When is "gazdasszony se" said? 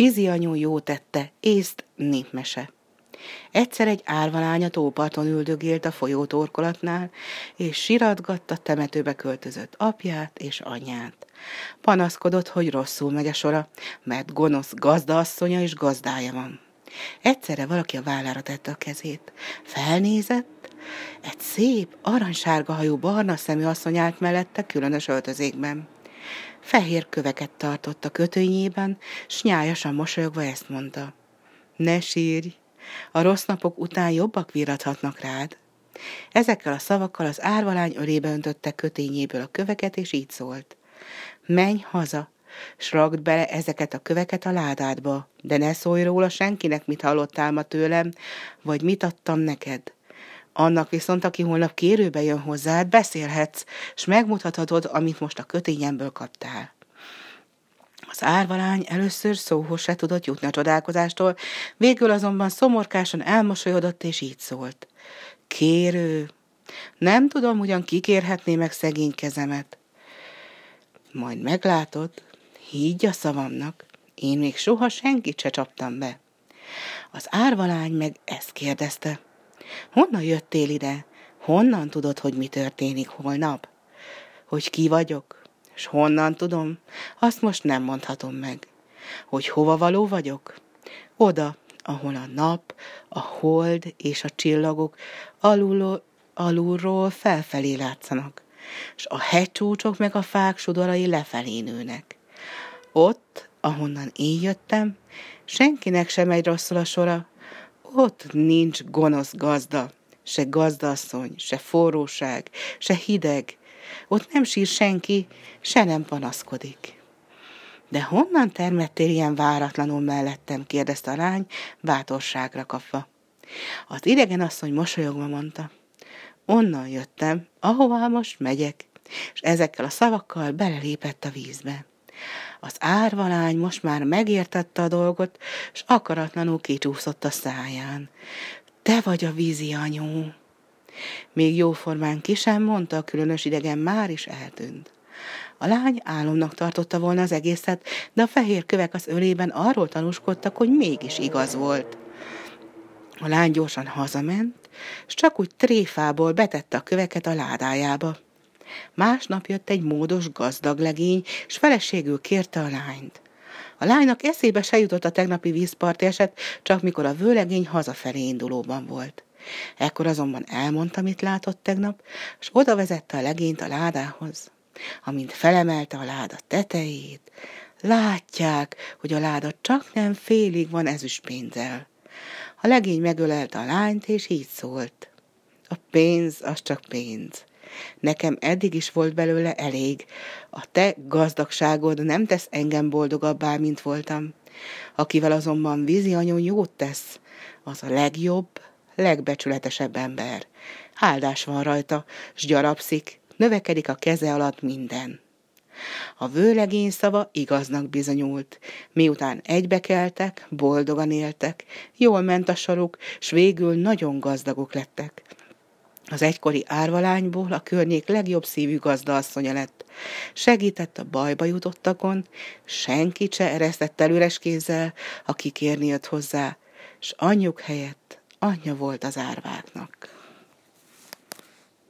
110.44-111.58